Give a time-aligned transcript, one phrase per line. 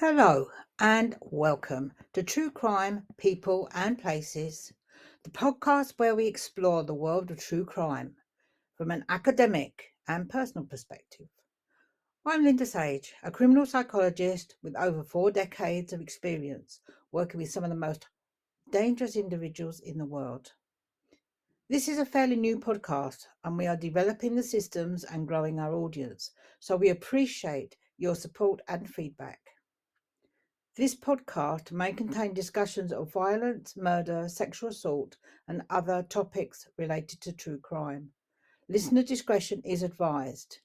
[0.00, 0.48] Hello
[0.78, 4.72] and welcome to True Crime People and Places,
[5.24, 8.14] the podcast where we explore the world of true crime
[8.78, 11.26] from an academic and personal perspective.
[12.24, 16.80] I'm Linda Sage, a criminal psychologist with over four decades of experience
[17.12, 18.08] working with some of the most
[18.72, 20.50] dangerous individuals in the world.
[21.68, 25.74] This is a fairly new podcast and we are developing the systems and growing our
[25.74, 29.40] audience, so we appreciate your support and feedback.
[30.80, 32.06] This podcast may mm-hmm.
[32.08, 38.12] contain discussions of violence, murder, sexual assault, and other topics related to true crime.
[38.64, 38.72] Mm-hmm.
[38.72, 40.60] Listener discretion is advised.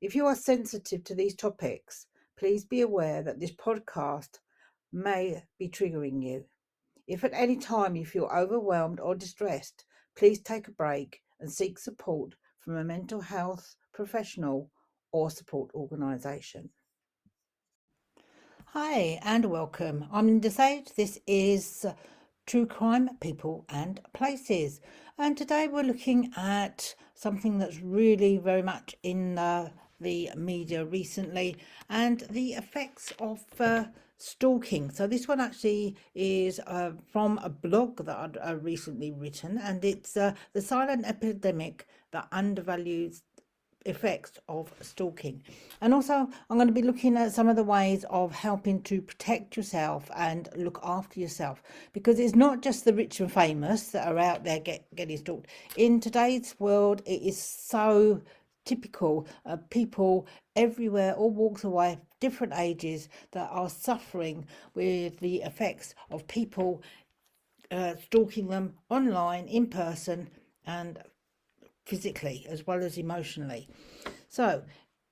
[0.00, 2.06] If you are sensitive to these topics,
[2.38, 4.38] please be aware that this podcast
[4.90, 6.46] may be triggering you.
[7.06, 9.84] If at any time you feel overwhelmed or distressed,
[10.16, 14.70] please take a break and seek support from a mental health professional
[15.12, 16.70] or support organisation.
[18.74, 20.06] Hi and welcome.
[20.10, 20.94] I'm Linda Sage.
[20.96, 21.84] This is
[22.46, 24.80] True Crime People and Places.
[25.18, 29.68] And today we're looking at something that's really very much in uh,
[30.00, 31.58] the media recently
[31.90, 33.84] and the effects of uh,
[34.16, 34.90] stalking.
[34.90, 39.84] So this one actually is uh, from a blog that I'd uh, recently written and
[39.84, 43.22] it's uh, the silent epidemic that undervalues
[43.86, 45.42] effects of stalking.
[45.80, 49.02] And also, I'm going to be looking at some of the ways of helping to
[49.02, 54.06] protect yourself and look after yourself because it's not just the rich and famous that
[54.06, 55.48] are out there get, getting stalked.
[55.76, 58.20] In today's world, it is so
[58.64, 65.94] typical of people everywhere, all walks life, different ages, that are suffering with the effects
[66.10, 66.82] of people
[67.70, 70.28] uh, stalking them online, in person,
[70.66, 70.98] and
[71.84, 73.68] physically as well as emotionally.
[74.28, 74.64] So,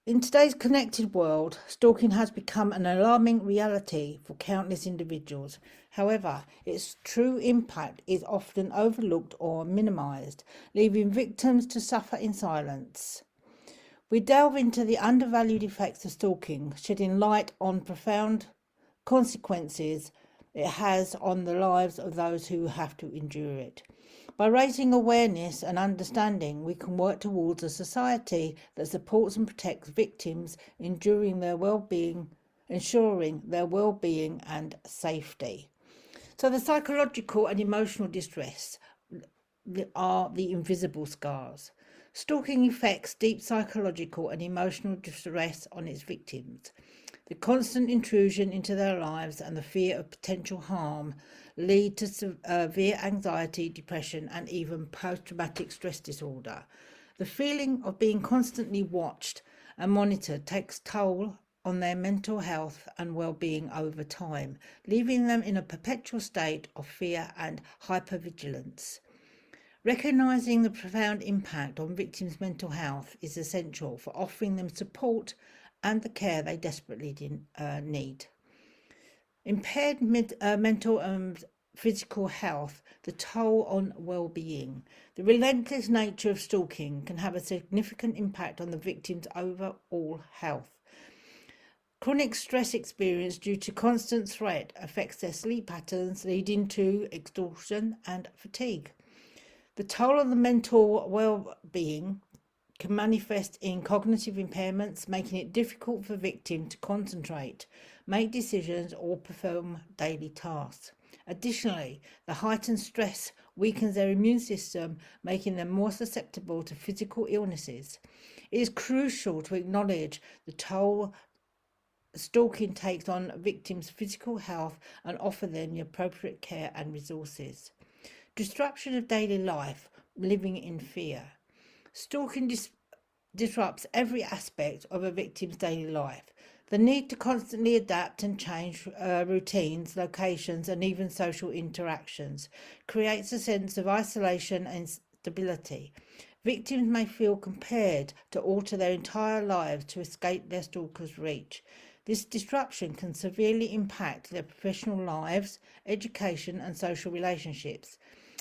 [0.07, 5.59] in today's connected world, stalking has become an alarming reality for countless individuals.
[5.91, 10.43] However, its true impact is often overlooked or minimized,
[10.75, 13.23] leaving victims to suffer in silence.
[14.09, 18.47] We delve into the undervalued effects of stalking, shedding light on profound
[19.05, 20.11] consequences
[20.55, 23.83] it has on the lives of those who have to endure it.
[24.37, 29.91] By raising awareness and understanding, we can work towards a society that supports and protects
[29.91, 32.29] victims, enduring their well-being,
[32.69, 35.69] ensuring their well-being and safety.
[36.39, 38.79] So the psychological and emotional distress
[39.95, 41.71] are the invisible scars.
[42.13, 46.73] Stalking affects deep psychological and emotional distress on its victims.
[47.31, 51.15] The constant intrusion into their lives and the fear of potential harm
[51.57, 56.65] lead to severe anxiety, depression, and even post traumatic stress disorder.
[57.19, 59.43] The feeling of being constantly watched
[59.79, 64.59] and monitored takes toll on their mental health and well-being over time,
[64.89, 68.99] leaving them in a perpetual state of fear and hypervigilance.
[69.85, 75.35] Recognizing the profound impact on victims' mental health is essential for offering them support
[75.83, 78.27] and the care they desperately uh, need.
[79.45, 84.83] Impaired mid, uh, mental and physical health, the toll on well-being.
[85.15, 90.71] The relentless nature of stalking can have a significant impact on the victim's overall health.
[92.01, 98.29] Chronic stress experience due to constant threat affects their sleep patterns, leading to exhaustion and
[98.35, 98.93] fatigue.
[99.77, 102.23] The toll on the mental well-being
[102.81, 107.67] can manifest in cognitive impairments, making it difficult for victim to concentrate,
[108.07, 110.93] make decisions or perform daily tasks.
[111.27, 117.99] Additionally, the heightened stress weakens their immune system, making them more susceptible to physical illnesses.
[118.51, 121.13] It is crucial to acknowledge the toll
[122.17, 127.73] stalking takes on victims' physical health and offer them the appropriate care and resources.
[128.35, 131.33] Disruption of daily life, living in fear.
[131.93, 132.71] Stalking dis-
[133.35, 136.33] disrupts every aspect of a victim's daily life.
[136.69, 142.49] The need to constantly adapt and change uh, routines, locations, and even social interactions
[142.87, 145.93] creates a sense of isolation and stability.
[146.45, 151.65] Victims may feel compelled to alter their entire lives to escape their stalker's reach.
[152.05, 157.99] This disruption can severely impact their professional lives, education, and social relationships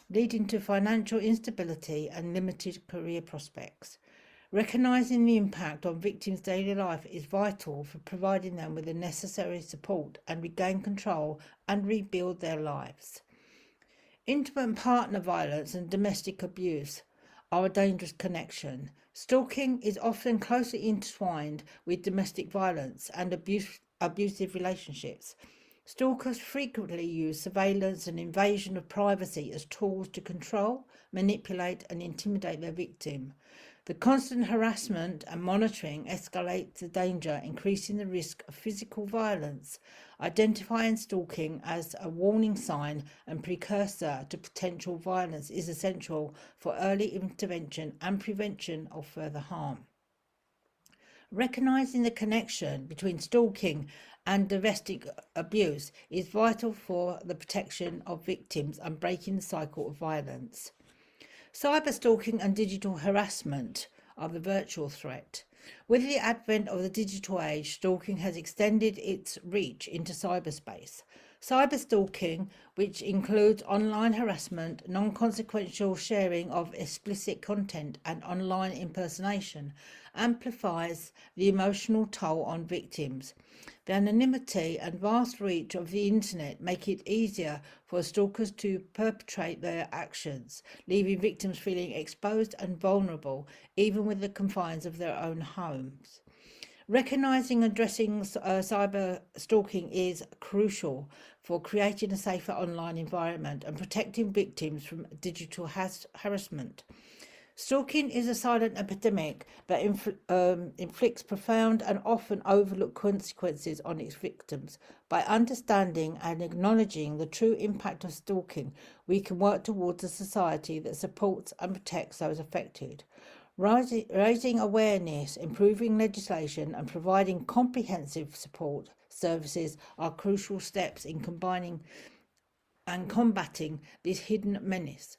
[0.09, 3.97] leading to financial instability and limited career prospects.
[4.51, 9.61] Recognising the impact on victims' daily life is vital for providing them with the necessary
[9.61, 13.21] support and regain control and rebuild their lives.
[14.25, 17.03] Intimate partner violence and domestic abuse
[17.51, 18.89] are a dangerous connection.
[19.13, 25.35] Stalking is often closely intertwined with domestic violence and abuse abusive relationships.
[25.91, 32.61] Stalkers frequently use surveillance and invasion of privacy as tools to control, manipulate, and intimidate
[32.61, 33.33] their victim.
[33.85, 39.79] The constant harassment and monitoring escalates the danger, increasing the risk of physical violence.
[40.21, 47.15] Identifying stalking as a warning sign and precursor to potential violence is essential for early
[47.15, 49.87] intervention and prevention of further harm.
[51.31, 53.87] Recognizing the connection between stalking
[54.29, 59.95] and domestic abuse is vital for the protection of victims and breaking the cycle of
[59.95, 60.71] violence.
[61.51, 65.43] Cyber stalking and digital harassment are the virtual threat.
[65.87, 71.01] With the advent of the digital age, stalking has extended its reach into cyberspace.
[71.41, 79.73] Cyberstalking, which includes online harassment, non consequential sharing of explicit content, and online impersonation,
[80.13, 83.33] amplifies the emotional toll on victims.
[83.85, 89.61] The anonymity and vast reach of the internet make it easier for stalkers to perpetrate
[89.61, 93.47] their actions, leaving victims feeling exposed and vulnerable,
[93.77, 96.19] even within the confines of their own homes.
[96.89, 101.07] Recognizing and addressing uh, cyber stalking is crucial
[101.43, 106.83] for creating a safer online environment and protecting victims from digital has- harassment.
[107.53, 114.01] Stalking is a silent epidemic that infl- um, inflicts profound and often overlooked consequences on
[114.01, 114.79] its victims.
[115.09, 118.73] By understanding and acknowledging the true impact of stalking,
[119.05, 123.03] we can work towards a society that supports and protects those affected.
[123.59, 131.81] Raising awareness, improving legislation, and providing comprehensive support services are crucial steps in combining
[132.87, 135.17] and combating this hidden menace.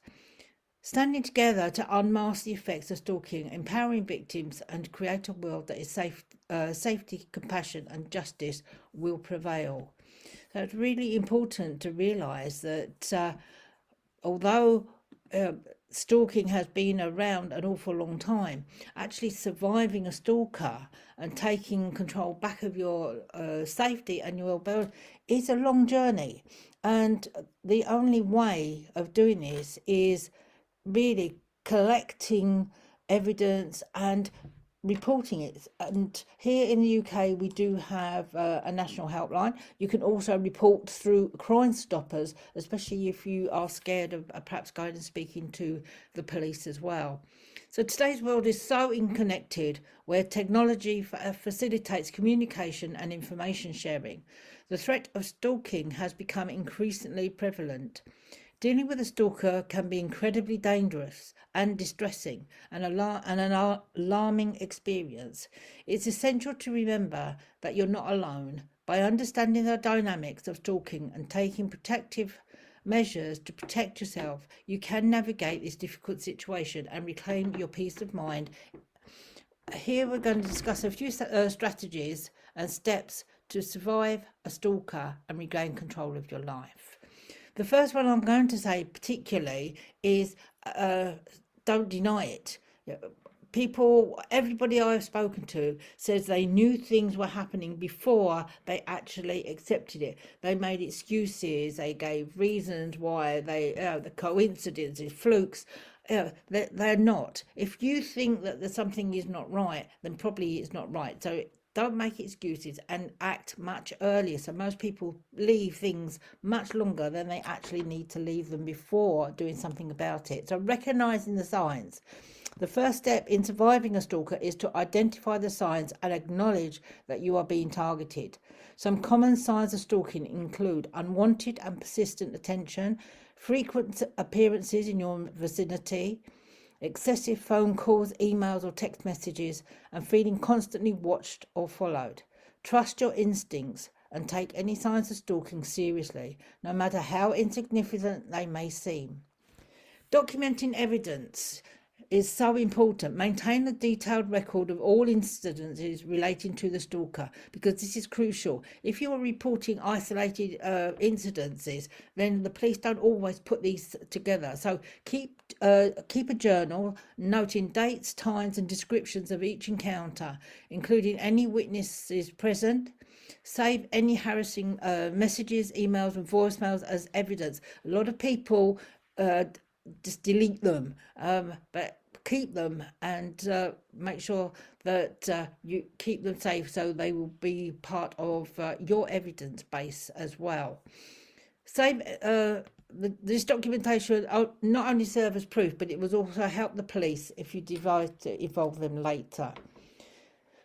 [0.81, 5.79] Standing together to unmask the effects of stalking, empowering victims, and create a world that
[5.79, 9.93] is safe, uh, safety, compassion, and justice will prevail.
[10.51, 13.33] So it's really important to realise that uh,
[14.23, 14.87] although
[15.31, 15.51] uh,
[15.91, 18.65] stalking has been around an awful long time.
[18.95, 24.91] Actually, surviving a stalker and taking control back of your uh, safety and your well-being
[25.27, 26.43] is a long journey.
[26.83, 27.27] And
[27.63, 30.31] the only way of doing this is
[30.85, 32.71] really collecting
[33.07, 34.29] evidence and
[34.83, 35.67] reporting it.
[35.79, 39.53] And here in the UK, we do have uh, a national helpline.
[39.77, 44.71] You can also report through Crime Stoppers, especially if you are scared of uh, perhaps
[44.71, 45.81] going and speaking to
[46.13, 47.21] the police as well.
[47.69, 54.23] So today's world is so interconnected, where technology uh, facilitates communication and information sharing.
[54.69, 58.01] The threat of stalking has become increasingly prevalent.
[58.61, 64.55] Dealing with a stalker can be incredibly dangerous and distressing and, alar- and an alarming
[64.57, 65.47] experience.
[65.87, 68.61] It's essential to remember that you're not alone.
[68.85, 72.39] By understanding the dynamics of stalking and taking protective
[72.85, 78.13] measures to protect yourself, you can navigate this difficult situation and reclaim your peace of
[78.13, 78.51] mind.
[79.73, 85.17] Here we're going to discuss a few uh, strategies and steps to survive a stalker
[85.27, 86.99] and regain control of your life.
[87.55, 91.13] The first one I'm going to say particularly is uh,
[91.65, 92.59] don't deny it.
[93.51, 100.01] People, everybody I've spoken to says they knew things were happening before they actually accepted
[100.01, 100.17] it.
[100.41, 105.65] They made excuses, they gave reasons why they, uh, the coincidences, flukes.
[106.09, 107.43] Uh, they're, they're not.
[107.57, 111.21] If you think that there's something is not right, then probably it's not right.
[111.21, 114.37] So don't make excuses and act much earlier.
[114.37, 119.31] So most people leave things much longer than they actually need to leave them before
[119.31, 120.49] doing something about it.
[120.49, 122.01] So recognizing the signs.
[122.57, 127.21] The first step in surviving a stalker is to identify the signs and acknowledge that
[127.21, 128.37] you are being targeted.
[128.75, 132.99] Some common signs of stalking include unwanted and persistent attention,
[133.35, 136.19] frequent appearances in your vicinity,
[136.81, 142.23] excessive phone calls, emails, or text messages, and feeling constantly watched or followed.
[142.63, 148.45] Trust your instincts and take any signs of stalking seriously, no matter how insignificant they
[148.45, 149.21] may seem.
[150.11, 151.61] Documenting evidence
[152.11, 153.15] is so important.
[153.15, 158.63] Maintain a detailed record of all incidences relating to the stalker because this is crucial.
[158.83, 161.87] If you are reporting isolated uh, incidences,
[162.17, 164.53] then the police don't always put these together.
[164.57, 170.37] So keep uh, keep a journal noting dates, times, and descriptions of each encounter,
[170.69, 172.91] including any witnesses present.
[173.43, 177.61] Save any harassing uh, messages, emails, and voicemails as evidence.
[177.85, 178.79] A lot of people
[179.17, 179.45] uh,
[180.03, 180.95] just delete them.
[181.17, 184.51] Um, but keep them and uh, make sure
[184.83, 189.63] that uh, you keep them safe so they will be part of uh, your evidence
[189.63, 190.81] base as well.
[191.65, 192.61] Same, uh,
[192.93, 196.83] the, this documentation will not only serve as proof, but it will also help the
[196.83, 199.53] police if you decide to involve them later.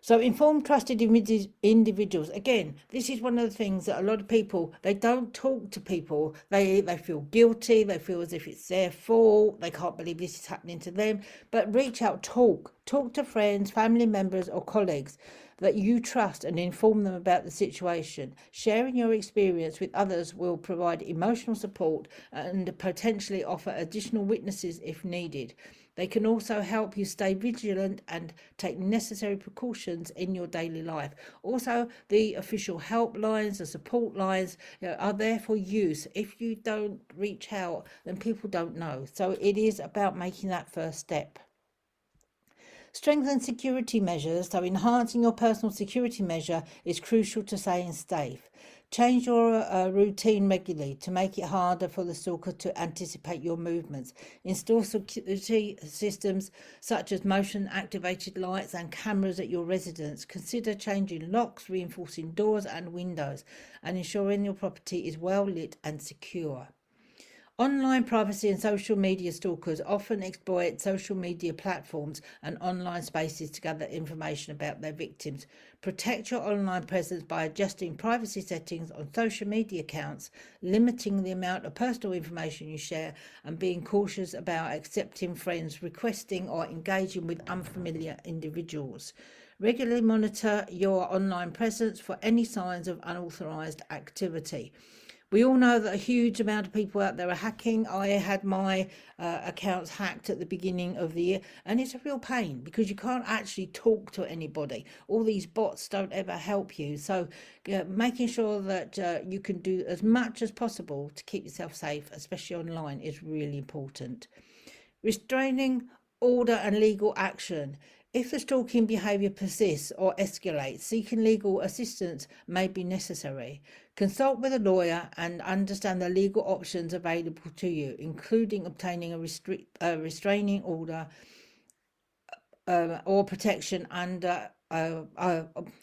[0.06, 2.28] So inform trusted individuals.
[2.28, 5.72] Again, this is one of the things that a lot of people they don't talk
[5.72, 6.36] to people.
[6.48, 7.82] They they feel guilty.
[7.82, 9.60] They feel as if it's their fault.
[9.60, 11.22] They can't believe this is happening to them.
[11.50, 15.18] But reach out, talk, talk to friends, family members, or colleagues
[15.58, 18.36] that you trust and inform them about the situation.
[18.52, 25.04] Sharing your experience with others will provide emotional support and potentially offer additional witnesses if
[25.04, 25.54] needed.
[25.96, 31.14] They can also help you stay vigilant and take necessary precautions in your daily life.
[31.42, 36.06] Also, the official helplines, the support lines you know, are there for use.
[36.14, 39.06] If you don't reach out, then people don't know.
[39.12, 41.38] So it is about making that first step.
[42.92, 48.48] Strengthen security measures, so enhancing your personal security measure is crucial to staying safe.
[48.92, 53.56] Change your uh, routine regularly to make it harder for the stalker to anticipate your
[53.56, 54.14] movements.
[54.44, 60.24] Install security systems such as motion activated lights and cameras at your residence.
[60.24, 63.44] Consider changing locks, reinforcing doors and windows,
[63.82, 66.68] and ensuring your property is well lit and secure.
[67.58, 73.62] Online privacy and social media stalkers often exploit social media platforms and online spaces to
[73.62, 75.46] gather information about their victims.
[75.80, 81.64] Protect your online presence by adjusting privacy settings on social media accounts, limiting the amount
[81.64, 87.40] of personal information you share, and being cautious about accepting friends requesting or engaging with
[87.48, 89.14] unfamiliar individuals.
[89.60, 94.74] Regularly monitor your online presence for any signs of unauthorized activity.
[95.32, 97.84] We all know that a huge amount of people out there are hacking.
[97.88, 102.00] I had my uh, accounts hacked at the beginning of the year, and it's a
[102.04, 104.86] real pain because you can't actually talk to anybody.
[105.08, 106.96] All these bots don't ever help you.
[106.96, 107.26] So,
[107.72, 111.74] uh, making sure that uh, you can do as much as possible to keep yourself
[111.74, 114.28] safe, especially online, is really important.
[115.02, 115.88] Restraining
[116.20, 117.76] order and legal action.
[118.16, 123.60] If the stalking behaviour persists or escalates, seeking legal assistance may be necessary.
[123.94, 129.18] Consult with a lawyer and understand the legal options available to you, including obtaining a,
[129.82, 131.06] a restraining order
[132.66, 135.42] uh, or protection under uh, uh,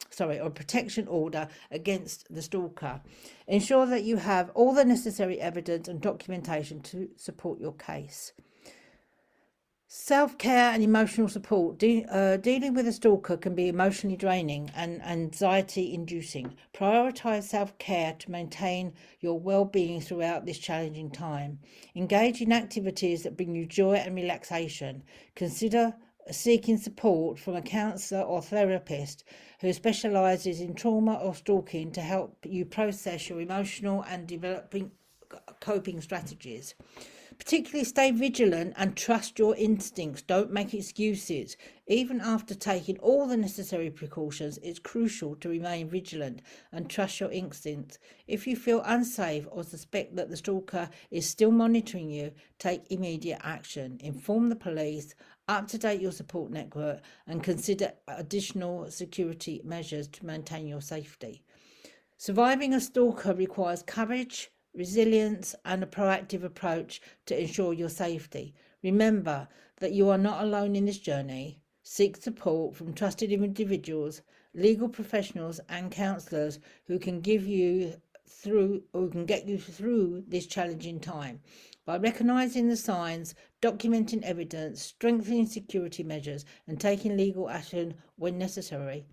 [0.10, 3.00] sorry, or protection order against the stalker.
[3.46, 8.34] Ensure that you have all the necessary evidence and documentation to support your case.
[9.96, 11.78] Self care and emotional support.
[11.78, 16.58] De- uh, dealing with a stalker can be emotionally draining and anxiety inducing.
[16.74, 21.60] Prioritize self care to maintain your well being throughout this challenging time.
[21.96, 25.04] Engage in activities that bring you joy and relaxation.
[25.36, 25.94] Consider
[26.32, 29.24] seeking support from a counsellor or therapist
[29.60, 34.90] who specialises in trauma or stalking to help you process your emotional and developing
[35.60, 36.74] coping strategies.
[37.38, 40.22] Particularly stay vigilant and trust your instincts.
[40.22, 41.58] Don't make excuses.
[41.88, 47.32] Even after taking all the necessary precautions, it's crucial to remain vigilant and trust your
[47.32, 47.98] instincts.
[48.28, 53.42] If you feel unsafe or suspect that the stalker is still monitoring you, take immediate
[53.44, 53.98] action.
[54.02, 55.14] Inform the police,
[55.48, 61.44] up to date your support network, and consider additional security measures to maintain your safety.
[62.18, 68.54] Surviving a stalker requires courage, resilience, and a proactive approach to ensure your safety.
[68.82, 71.60] Remember that you are not alone in this journey.
[71.84, 74.22] Seek support from trusted individuals,
[74.54, 77.96] legal professionals, and counsellors who can give you
[78.28, 81.40] through or can get you through this challenging time.
[81.86, 89.06] By recognizing the signs, documenting evidence, strengthening security measures, and taking legal action when necessary,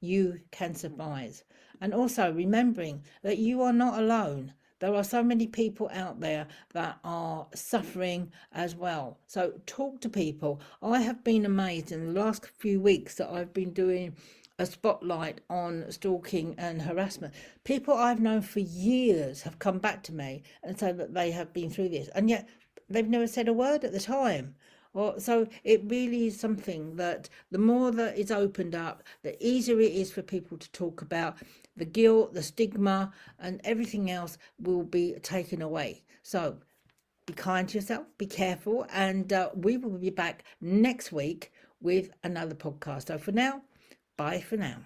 [0.00, 1.42] you can survive.
[1.80, 4.54] And also remembering that you are not alone.
[4.84, 9.16] There are so many people out there that are suffering as well.
[9.26, 10.60] So talk to people.
[10.82, 14.14] I have been amazed in the last few weeks that I've been doing
[14.58, 17.32] a spotlight on stalking and harassment.
[17.64, 21.54] People I've known for years have come back to me and said that they have
[21.54, 22.46] been through this, and yet
[22.90, 24.54] they've never said a word at the time.
[24.92, 29.80] Well, so it really is something that the more that it's opened up, the easier
[29.80, 31.38] it is for people to talk about
[31.76, 36.04] the guilt, the stigma, and everything else will be taken away.
[36.22, 36.58] So
[37.26, 42.10] be kind to yourself, be careful, and uh, we will be back next week with
[42.22, 43.08] another podcast.
[43.08, 43.62] So for now,
[44.16, 44.78] bye for now.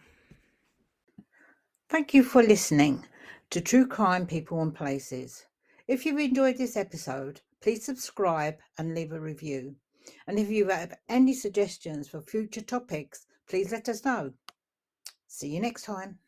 [1.89, 3.07] Thank you for listening
[3.51, 5.47] to True Crime People and Places.
[5.87, 9.75] If you've enjoyed this episode, please subscribe and leave a review.
[10.27, 14.33] And if you have any suggestions for future topics, please let us know.
[15.27, 16.19] See you next time.